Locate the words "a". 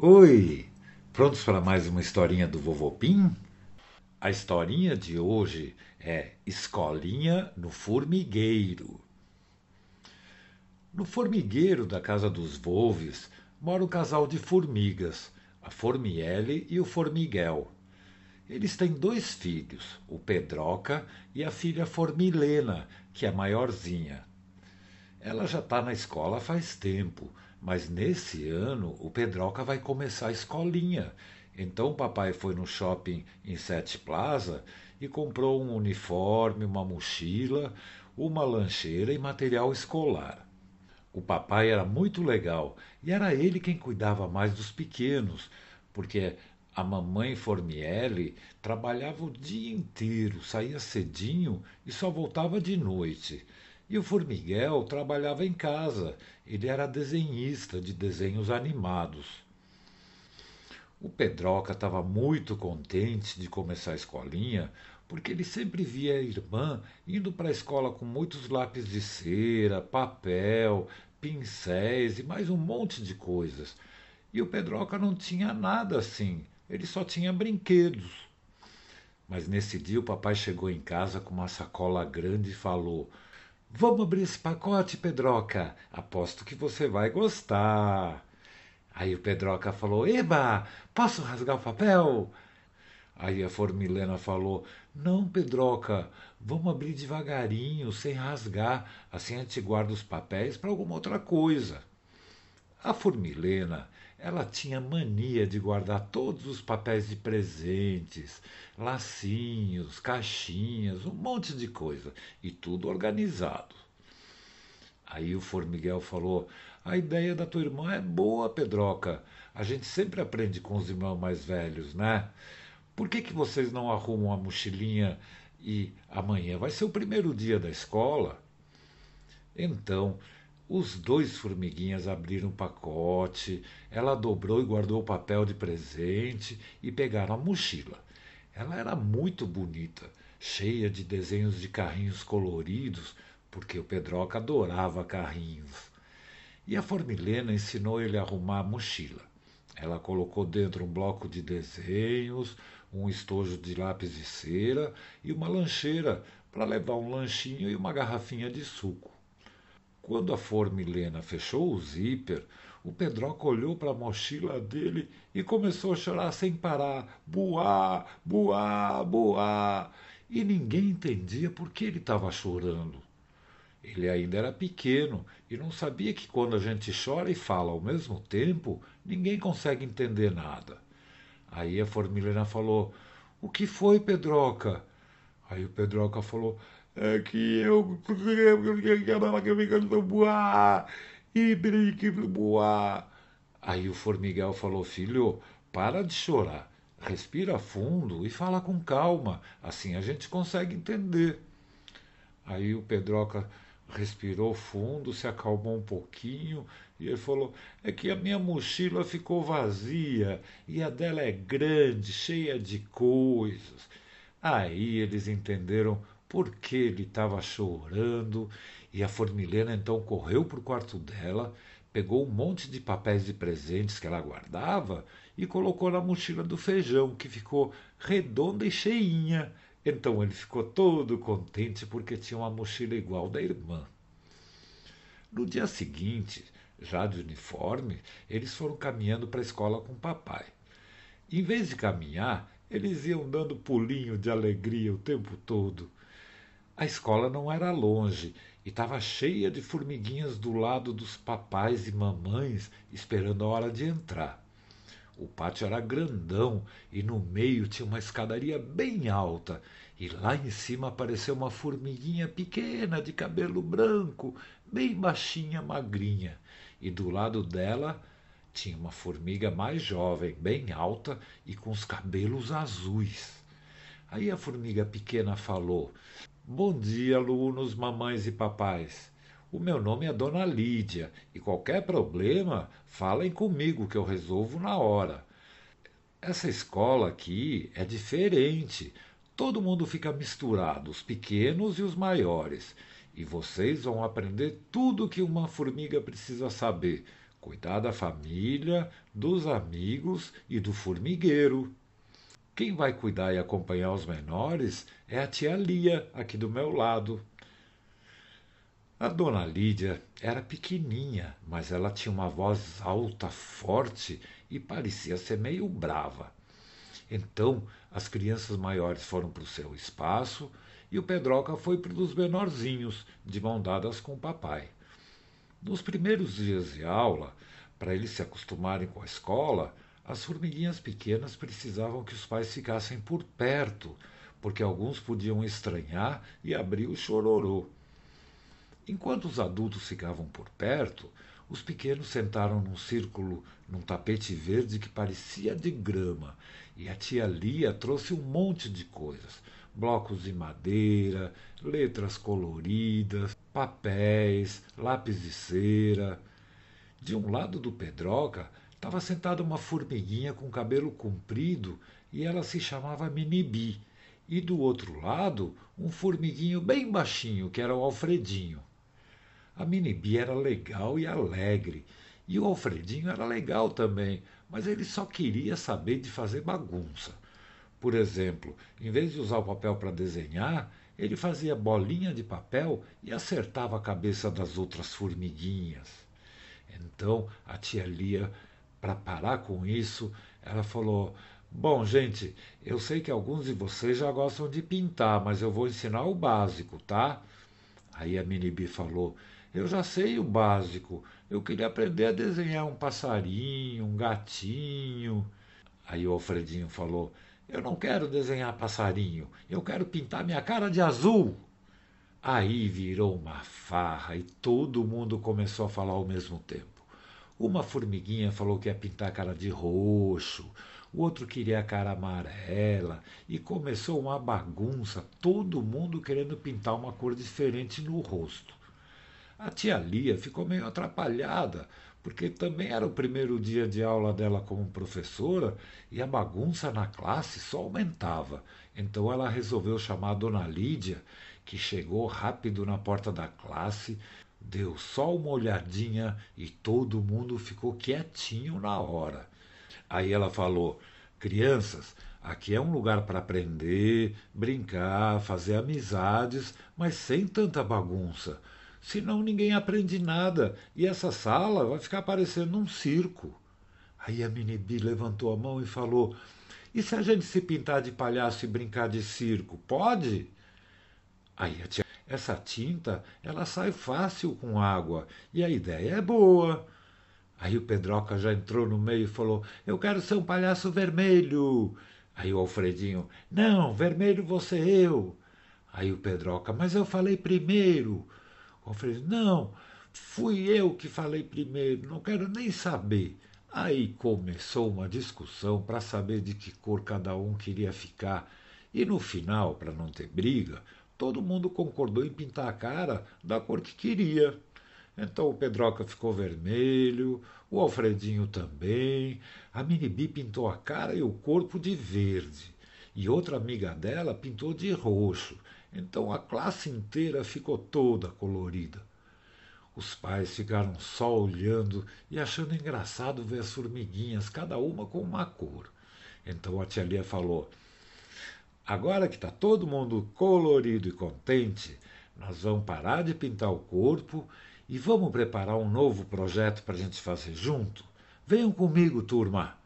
4.20-4.30, 15.60-15.68, 21.42-21.50, 30.28-30.32, 46.74-46.84, 63.92-63.96, 66.18-66.22, 67.48-67.52, 93.44-93.50, 99.36-99.38, 102.82-102.94, 116.84-116.96, 119.54-119.64, 124.32-124.36, 137.34-137.38, 146.76-146.82, 148.18-148.20, 148.58-148.64, 160.32-160.38, 163.90-163.94, 165.92-165.96, 176.56-176.58, 181.78-181.86, 199.94-200.00, 208.10-208.16, 210.82-210.90, 219.02-219.08, 239.40-239.42, 246.80-246.84, 253.42-253.48, 274.30-274.36, 305.20-305.28, 308.98-309.06, 329.00-329.06, 346.88-346.94, 369.56-369.66, 383.76-383.80, 387.46-387.56, 398.18-398.24, 402.06-402.12, 415.66-415.68, 419.08-419.12, 421.60-421.62, 429.38-429.50, 436.02-436.06, 440.10-440.14, 464.22-464.28, 465.32-465.36, 466.94-467.02, 471.62-471.66, 475.44-475.48, 502.48-502.52, 509.54-509.62, 510.48-510.56, 516.12-516.18, 526.60-526.66, 536.74-536.78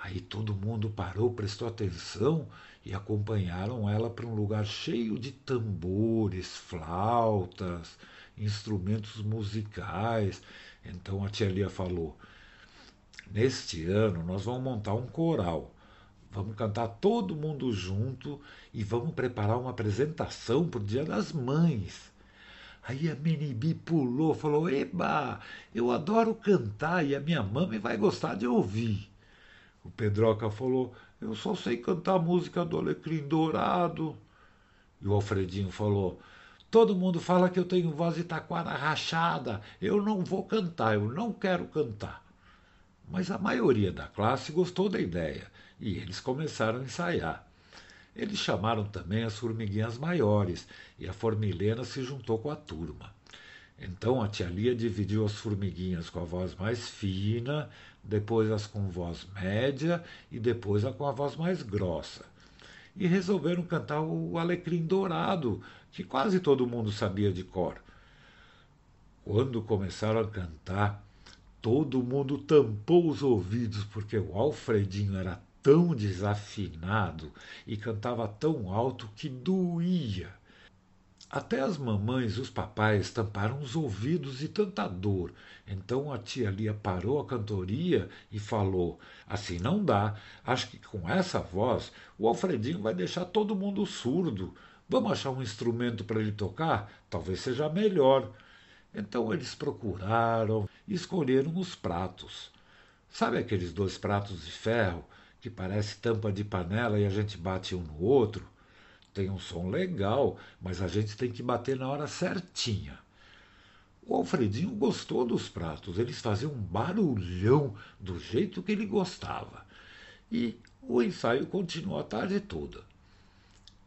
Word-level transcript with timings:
Aí 0.00 0.20
todo 0.20 0.54
mundo 0.54 0.88
parou, 0.88 1.32
prestou 1.32 1.66
atenção 1.66 2.46
e 2.84 2.94
acompanharam 2.94 3.90
ela 3.90 4.08
para 4.08 4.28
um 4.28 4.36
lugar 4.36 4.64
cheio 4.64 5.18
de 5.18 5.32
tambores, 5.32 6.56
flautas, 6.56 7.98
instrumentos 8.38 9.20
musicais. 9.22 10.40
Então 10.84 11.24
a 11.24 11.28
tia 11.28 11.48
Lia 11.48 11.68
falou: 11.68 12.16
Neste 13.28 13.86
ano 13.86 14.22
nós 14.22 14.44
vamos 14.44 14.62
montar 14.62 14.94
um 14.94 15.08
coral. 15.08 15.74
Vamos 16.36 16.54
cantar 16.54 16.86
todo 16.88 17.34
mundo 17.34 17.72
junto 17.72 18.38
e 18.70 18.84
vamos 18.84 19.14
preparar 19.14 19.58
uma 19.58 19.70
apresentação 19.70 20.68
para 20.68 20.82
o 20.82 20.84
Dia 20.84 21.02
das 21.02 21.32
Mães. 21.32 22.12
Aí 22.86 23.08
a 23.08 23.14
Minibi 23.14 23.72
pulou, 23.72 24.34
falou: 24.34 24.68
Eba, 24.68 25.40
eu 25.74 25.90
adoro 25.90 26.34
cantar 26.34 27.06
e 27.06 27.16
a 27.16 27.20
minha 27.20 27.42
mãe 27.42 27.78
vai 27.78 27.96
gostar 27.96 28.34
de 28.34 28.46
ouvir. 28.46 29.08
O 29.82 29.88
Pedroca 29.88 30.50
falou: 30.50 30.92
Eu 31.22 31.34
só 31.34 31.54
sei 31.54 31.78
cantar 31.78 32.16
a 32.16 32.18
música 32.18 32.66
do 32.66 32.76
Alecrim 32.76 33.26
Dourado. 33.26 34.14
E 35.00 35.08
o 35.08 35.14
Alfredinho 35.14 35.70
falou: 35.70 36.20
Todo 36.70 36.94
mundo 36.94 37.18
fala 37.18 37.48
que 37.48 37.58
eu 37.58 37.64
tenho 37.64 37.90
voz 37.92 38.14
de 38.14 38.24
taquara 38.24 38.72
rachada. 38.72 39.62
Eu 39.80 40.02
não 40.02 40.20
vou 40.22 40.44
cantar, 40.44 40.96
eu 40.96 41.10
não 41.10 41.32
quero 41.32 41.64
cantar. 41.68 42.25
Mas 43.16 43.30
a 43.30 43.38
maioria 43.38 43.90
da 43.90 44.06
classe 44.06 44.52
gostou 44.52 44.90
da 44.90 45.00
ideia 45.00 45.50
e 45.80 45.96
eles 45.96 46.20
começaram 46.20 46.80
a 46.80 46.82
ensaiar. 46.82 47.48
Eles 48.14 48.38
chamaram 48.38 48.84
também 48.84 49.22
as 49.24 49.38
formiguinhas 49.38 49.96
maiores 49.96 50.68
e 50.98 51.08
a 51.08 51.14
formilena 51.14 51.82
se 51.82 52.02
juntou 52.02 52.38
com 52.38 52.50
a 52.50 52.54
turma. 52.54 53.10
Então 53.80 54.20
a 54.20 54.28
tia 54.28 54.48
Lia 54.48 54.74
dividiu 54.74 55.24
as 55.24 55.32
formiguinhas 55.32 56.10
com 56.10 56.20
a 56.20 56.24
voz 56.26 56.54
mais 56.56 56.90
fina, 56.90 57.70
depois 58.04 58.50
as 58.50 58.66
com 58.66 58.86
voz 58.90 59.26
média 59.34 60.04
e 60.30 60.38
depois 60.38 60.84
a 60.84 60.92
com 60.92 61.06
a 61.06 61.12
voz 61.12 61.36
mais 61.36 61.62
grossa. 61.62 62.22
E 62.94 63.06
resolveram 63.06 63.62
cantar 63.62 64.02
o 64.02 64.36
Alecrim 64.36 64.84
Dourado, 64.84 65.62
que 65.90 66.04
quase 66.04 66.38
todo 66.38 66.66
mundo 66.66 66.92
sabia 66.92 67.32
de 67.32 67.44
cor. 67.44 67.80
Quando 69.24 69.62
começaram 69.62 70.20
a 70.20 70.28
cantar, 70.28 71.05
todo 71.66 72.00
mundo 72.00 72.38
tampou 72.38 73.10
os 73.10 73.24
ouvidos, 73.24 73.82
porque 73.82 74.16
o 74.16 74.38
Alfredinho 74.38 75.16
era 75.16 75.42
tão 75.60 75.96
desafinado 75.96 77.32
e 77.66 77.76
cantava 77.76 78.28
tão 78.28 78.72
alto 78.72 79.10
que 79.16 79.28
doía. 79.28 80.32
Até 81.28 81.58
as 81.58 81.76
mamães 81.76 82.34
e 82.34 82.40
os 82.40 82.48
papais 82.48 83.10
tamparam 83.10 83.58
os 83.58 83.74
ouvidos 83.74 84.38
de 84.38 84.46
tanta 84.46 84.86
dor. 84.86 85.32
Então 85.66 86.12
a 86.12 86.18
tia 86.18 86.50
Lia 86.50 86.72
parou 86.72 87.18
a 87.18 87.26
cantoria 87.26 88.08
e 88.30 88.38
falou: 88.38 89.00
Assim 89.26 89.58
não 89.58 89.84
dá. 89.84 90.14
Acho 90.44 90.68
que 90.68 90.78
com 90.78 91.10
essa 91.10 91.40
voz 91.40 91.90
o 92.16 92.28
Alfredinho 92.28 92.80
vai 92.80 92.94
deixar 92.94 93.24
todo 93.24 93.56
mundo 93.56 93.84
surdo. 93.84 94.54
Vamos 94.88 95.10
achar 95.10 95.30
um 95.30 95.42
instrumento 95.42 96.04
para 96.04 96.20
ele 96.20 96.30
tocar? 96.30 96.92
Talvez 97.10 97.40
seja 97.40 97.68
melhor. 97.68 98.30
Então 98.94 99.32
eles 99.32 99.54
procuraram 99.54 100.68
e 100.86 100.94
escolheram 100.94 101.56
os 101.56 101.74
pratos. 101.74 102.50
Sabe 103.10 103.38
aqueles 103.38 103.72
dois 103.72 103.98
pratos 103.98 104.44
de 104.44 104.52
ferro 104.52 105.04
que 105.40 105.50
parece 105.50 105.98
tampa 105.98 106.32
de 106.32 106.44
panela 106.44 106.98
e 106.98 107.06
a 107.06 107.10
gente 107.10 107.36
bate 107.36 107.74
um 107.74 107.82
no 107.82 108.02
outro? 108.02 108.46
tem 109.16 109.30
um 109.30 109.38
som 109.38 109.70
legal, 109.70 110.38
mas 110.60 110.82
a 110.82 110.86
gente 110.86 111.16
tem 111.16 111.32
que 111.32 111.42
bater 111.42 111.74
na 111.74 111.88
hora 111.88 112.06
certinha. 112.06 112.98
O 114.06 114.14
Alfredinho 114.14 114.68
gostou 114.72 115.24
dos 115.24 115.48
pratos, 115.48 115.98
eles 115.98 116.20
faziam 116.20 116.52
um 116.52 116.60
barulhão 116.60 117.74
do 117.98 118.20
jeito 118.20 118.62
que 118.62 118.72
ele 118.72 118.84
gostava. 118.84 119.64
E 120.30 120.60
o 120.82 121.02
ensaio 121.02 121.46
continuou 121.46 121.98
a 121.98 122.04
tarde 122.04 122.38
toda. 122.40 122.84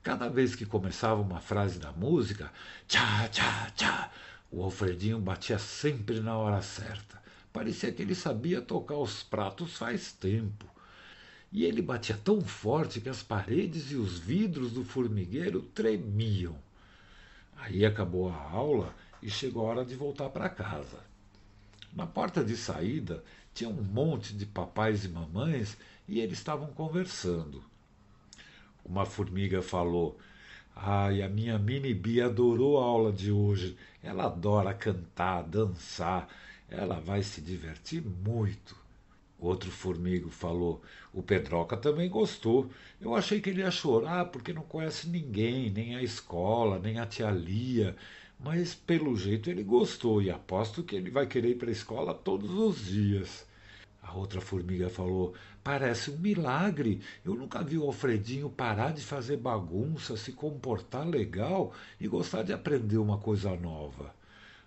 Cada 0.02 0.28
vez 0.28 0.56
que 0.56 0.66
começava 0.66 1.22
uma 1.22 1.40
frase 1.40 1.78
da 1.78 1.92
música, 1.92 2.52
tchá, 2.88 3.28
tchá, 3.28 3.70
tchá, 3.76 4.12
o 4.52 4.64
Alfredinho 4.64 5.20
batia 5.20 5.60
sempre 5.60 6.20
na 6.20 6.38
hora 6.38 6.62
certa. 6.62 7.22
Parecia 7.54 7.92
que 7.92 8.02
ele 8.02 8.16
sabia 8.16 8.62
tocar 8.62 8.98
os 8.98 9.24
pratos 9.24 9.78
faz 9.78 10.12
tempo. 10.12 10.66
E 11.52 11.66
ele 11.66 11.82
batia 11.82 12.18
tão 12.24 12.42
forte 12.42 13.02
que 13.02 13.10
as 13.10 13.24
paredes 13.24 13.92
e 13.92 13.96
os 13.96 14.20
vidros 14.20 14.72
do 14.72 14.84
formigueiro 14.84 15.62
tremiam. 15.62 16.56
Aí 17.58 17.86
acabou 17.86 18.30
a 18.30 18.36
aula 18.36 18.94
e 19.22 19.30
chegou 19.30 19.66
a 19.66 19.70
hora 19.70 19.86
de 19.86 19.96
voltar 19.96 20.30
para 20.30 20.50
casa. 20.50 21.00
Na 21.94 22.06
porta 22.06 22.44
de 22.44 22.56
saída 22.56 23.24
tinha 23.54 23.70
um 23.70 23.84
monte 23.84 24.34
de 24.34 24.46
papais 24.46 25.04
e 25.04 25.10
mamães 25.10 25.76
e 26.08 26.20
eles 26.20 26.38
estavam 26.38 26.68
conversando. 26.68 27.64
Uma 28.86 29.06
formiga 29.06 29.62
falou: 29.62 30.18
Ai, 30.82 31.22
a 31.22 31.28
minha 31.28 31.60
mini 31.60 31.94
Bia 31.94 32.28
adorou 32.28 32.80
a 32.80 32.86
aula 32.86 33.12
de 33.12 33.32
hoje. 33.32 33.78
Ela 34.02 34.26
adora 34.26 34.74
cantar, 34.74 35.44
dançar. 35.44 36.28
Ela 36.70 37.00
vai 37.00 37.22
se 37.22 37.42
divertir 37.42 38.02
muito. 38.02 38.76
Outro 39.38 39.70
formigo 39.72 40.30
falou: 40.30 40.82
O 41.14 41.22
Pedroca 41.22 41.76
também 41.78 42.10
gostou. 42.10 42.70
Eu 43.00 43.14
achei 43.14 43.42
que 43.42 43.50
ele 43.50 43.62
ia 43.62 43.70
chorar 43.72 44.26
porque 44.28 44.54
não 44.54 44.64
conhece 44.64 45.10
ninguém, 45.10 45.70
nem 45.70 45.96
a 45.98 46.02
escola, 46.04 46.80
nem 46.80 46.98
a 47.00 47.06
tia 47.06 47.30
Lia. 47.30 47.96
Mas 48.40 48.74
pelo 48.74 49.18
jeito 49.18 49.50
ele 49.50 49.64
gostou 49.64 50.22
e 50.22 50.32
aposto 50.32 50.82
que 50.84 50.96
ele 50.96 51.12
vai 51.12 51.28
querer 51.28 51.50
ir 51.52 51.58
para 51.58 51.70
a 51.70 51.74
escola 51.74 52.14
todos 52.14 52.52
os 52.52 52.86
dias. 52.86 53.46
A 54.10 54.14
outra 54.16 54.42
formiga 54.42 54.90
falou: 54.90 55.36
Parece 55.64 56.10
um 56.10 56.18
milagre. 56.18 57.00
Eu 57.24 57.36
nunca 57.36 57.64
vi 57.64 57.78
o 57.78 57.84
Alfredinho 57.84 58.50
parar 58.50 58.92
de 58.92 59.04
fazer 59.04 59.38
bagunça, 59.38 60.18
se 60.18 60.32
comportar 60.32 61.08
legal 61.08 61.72
e 62.00 62.08
gostar 62.08 62.42
de 62.42 62.52
aprender 62.52 62.98
uma 62.98 63.20
coisa 63.20 63.56
nova. 63.56 64.12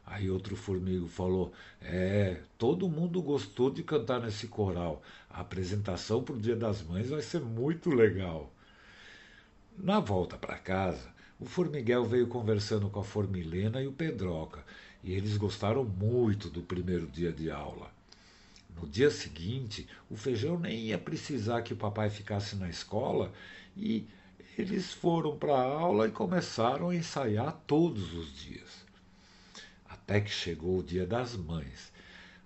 Aí 0.06 0.30
outro 0.30 0.54
formigo 0.54 1.08
falou: 1.08 1.52
É, 1.80 2.40
todo 2.56 2.88
mundo 2.88 3.20
gostou 3.20 3.68
de 3.68 3.82
cantar 3.82 4.20
nesse 4.20 4.46
coral. 4.46 5.02
A 5.28 5.40
apresentação 5.40 6.22
para 6.22 6.36
o 6.36 6.40
Dia 6.40 6.54
das 6.54 6.80
Mães 6.80 7.10
vai 7.10 7.20
ser 7.20 7.40
muito 7.40 7.90
legal. 7.90 8.48
Na 9.76 9.98
volta 9.98 10.38
para 10.38 10.56
casa, 10.56 11.12
o 11.40 11.46
formiguel 11.46 12.04
veio 12.04 12.28
conversando 12.28 12.88
com 12.88 13.00
a 13.00 13.04
Formilena 13.04 13.82
e 13.82 13.88
o 13.88 13.92
Pedroca, 13.92 14.62
e 15.02 15.12
eles 15.12 15.36
gostaram 15.36 15.82
muito 15.82 16.48
do 16.48 16.62
primeiro 16.62 17.08
dia 17.08 17.32
de 17.32 17.50
aula. 17.50 17.90
No 18.80 18.88
dia 18.88 19.10
seguinte, 19.10 19.86
o 20.10 20.16
feijão 20.16 20.58
nem 20.58 20.86
ia 20.86 20.98
precisar 20.98 21.62
que 21.62 21.72
o 21.72 21.76
papai 21.76 22.10
ficasse 22.10 22.56
na 22.56 22.68
escola 22.68 23.32
e 23.76 24.06
eles 24.58 24.92
foram 24.92 25.36
para 25.36 25.54
a 25.54 25.62
aula 25.62 26.08
e 26.08 26.10
começaram 26.10 26.90
a 26.90 26.94
ensaiar 26.94 27.52
todos 27.66 28.12
os 28.12 28.34
dias 28.36 28.82
até 30.12 30.20
que 30.20 30.30
chegou 30.30 30.78
o 30.78 30.82
dia 30.82 31.06
das 31.06 31.36
mães. 31.36 31.92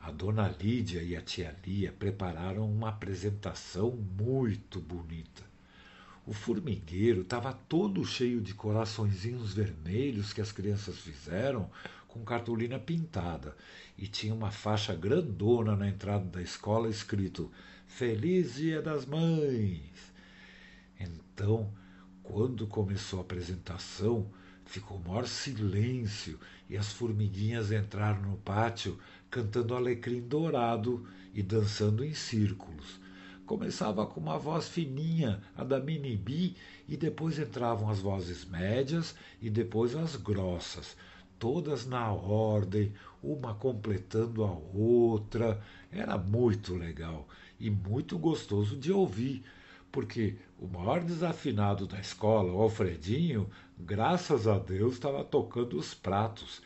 A 0.01 0.11
dona 0.11 0.49
Lídia 0.49 1.03
e 1.03 1.17
a 1.17 1.21
tia 1.21 1.57
Lia 1.67 1.91
prepararam 1.91 2.71
uma 2.71 2.91
apresentação 2.91 3.91
muito 3.91 4.79
bonita. 4.79 5.43
O 6.27 6.33
formigueiro 6.33 7.21
estava 7.21 7.53
todo 7.53 8.05
cheio 8.05 8.41
de 8.41 8.53
coraçõezinhos 8.53 9.55
vermelhos 9.55 10.33
que 10.33 10.41
as 10.41 10.51
crianças 10.51 10.99
fizeram 10.99 11.71
com 12.09 12.25
cartolina 12.25 12.81
pintada 12.81 13.57
e 13.97 14.09
tinha 14.09 14.35
uma 14.35 14.51
faixa 14.51 14.93
grandona 14.93 15.77
na 15.77 15.89
entrada 15.89 16.25
da 16.25 16.43
escola 16.43 16.89
escrito 16.89 17.49
Feliz 17.87 18.57
Dia 18.57 18.83
das 18.83 19.07
Mães. 19.07 20.13
Então, 20.99 21.73
quando 22.25 22.67
começou 22.67 23.21
a 23.21 23.23
apresentação, 23.23 24.29
ficou 24.65 24.99
maior 24.99 25.29
silêncio 25.29 26.41
e 26.69 26.77
as 26.77 26.93
formiguinhas 26.93 27.71
entraram 27.71 28.23
no 28.23 28.37
pátio 28.39 28.99
cantando 29.31 29.77
alecrim 29.77 30.23
dourado 30.23 31.07
e 31.33 31.41
dançando 31.41 32.05
em 32.05 32.15
círculos. 32.15 33.06
Começava 33.47 34.05
com 34.05 34.19
uma 34.19 34.37
voz 34.37 34.69
fininha, 34.69 35.41
a 35.57 35.63
da 35.63 35.79
Minibi, 35.79 36.57
e 36.89 36.97
depois 36.97 37.39
entravam 37.39 37.89
as 37.89 38.01
vozes 38.01 38.45
médias 38.45 39.15
e 39.41 39.49
depois 39.49 39.95
as 39.95 40.17
grossas, 40.17 40.97
todas 41.39 41.87
na 41.87 42.13
ordem, 42.13 42.93
uma 43.23 43.55
completando 43.55 44.43
a 44.43 44.51
outra. 44.51 45.63
Era 45.93 46.19
muito 46.19 46.75
legal 46.75 47.29
e 47.61 47.71
muito 47.71 48.19
gostoso 48.19 48.77
de 48.77 48.91
ouvir, 48.91 49.45
porque 49.93 50.37
o 50.59 50.67
maior 50.67 51.05
desafinado 51.05 51.87
da 51.87 52.01
escola, 52.01 52.53
o 52.53 52.61
Alfredinho, 52.61 53.49
graças 53.79 54.49
a 54.49 54.59
Deus, 54.59 54.95
estava 54.95 55.23
tocando 55.23 55.79
os 55.79 55.95
pratos. 55.95 56.61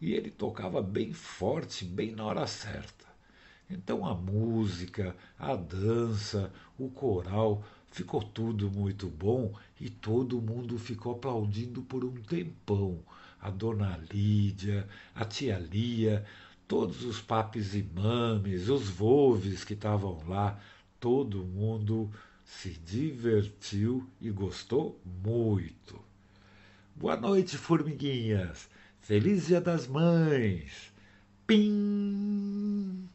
E 0.00 0.12
ele 0.12 0.32
tocava 0.32 0.82
bem 0.82 1.12
forte, 1.12 1.84
bem 1.84 2.10
na 2.10 2.24
hora 2.24 2.46
certa. 2.48 3.03
Então 3.68 4.06
a 4.06 4.14
música, 4.14 5.16
a 5.38 5.56
dança, 5.56 6.52
o 6.78 6.88
coral, 6.88 7.64
ficou 7.90 8.22
tudo 8.22 8.70
muito 8.70 9.08
bom 9.08 9.54
e 9.80 9.88
todo 9.88 10.40
mundo 10.40 10.78
ficou 10.78 11.12
aplaudindo 11.12 11.82
por 11.82 12.04
um 12.04 12.14
tempão. 12.14 13.00
A 13.40 13.50
dona 13.50 14.00
Lídia, 14.10 14.88
a 15.14 15.24
tia 15.24 15.58
Lia, 15.58 16.24
todos 16.66 17.04
os 17.04 17.20
papis 17.20 17.74
e 17.74 17.82
mames, 17.82 18.68
os 18.68 18.88
volves 18.88 19.64
que 19.64 19.74
estavam 19.74 20.22
lá, 20.26 20.58
todo 20.98 21.44
mundo 21.44 22.10
se 22.44 22.70
divertiu 22.70 24.08
e 24.20 24.30
gostou 24.30 25.00
muito. 25.04 26.00
Boa 26.94 27.16
noite, 27.16 27.56
formiguinhas. 27.56 28.68
Feliz 29.00 29.46
Dia 29.46 29.60
das 29.60 29.86
Mães. 29.86 30.92
Pim! 31.46 33.08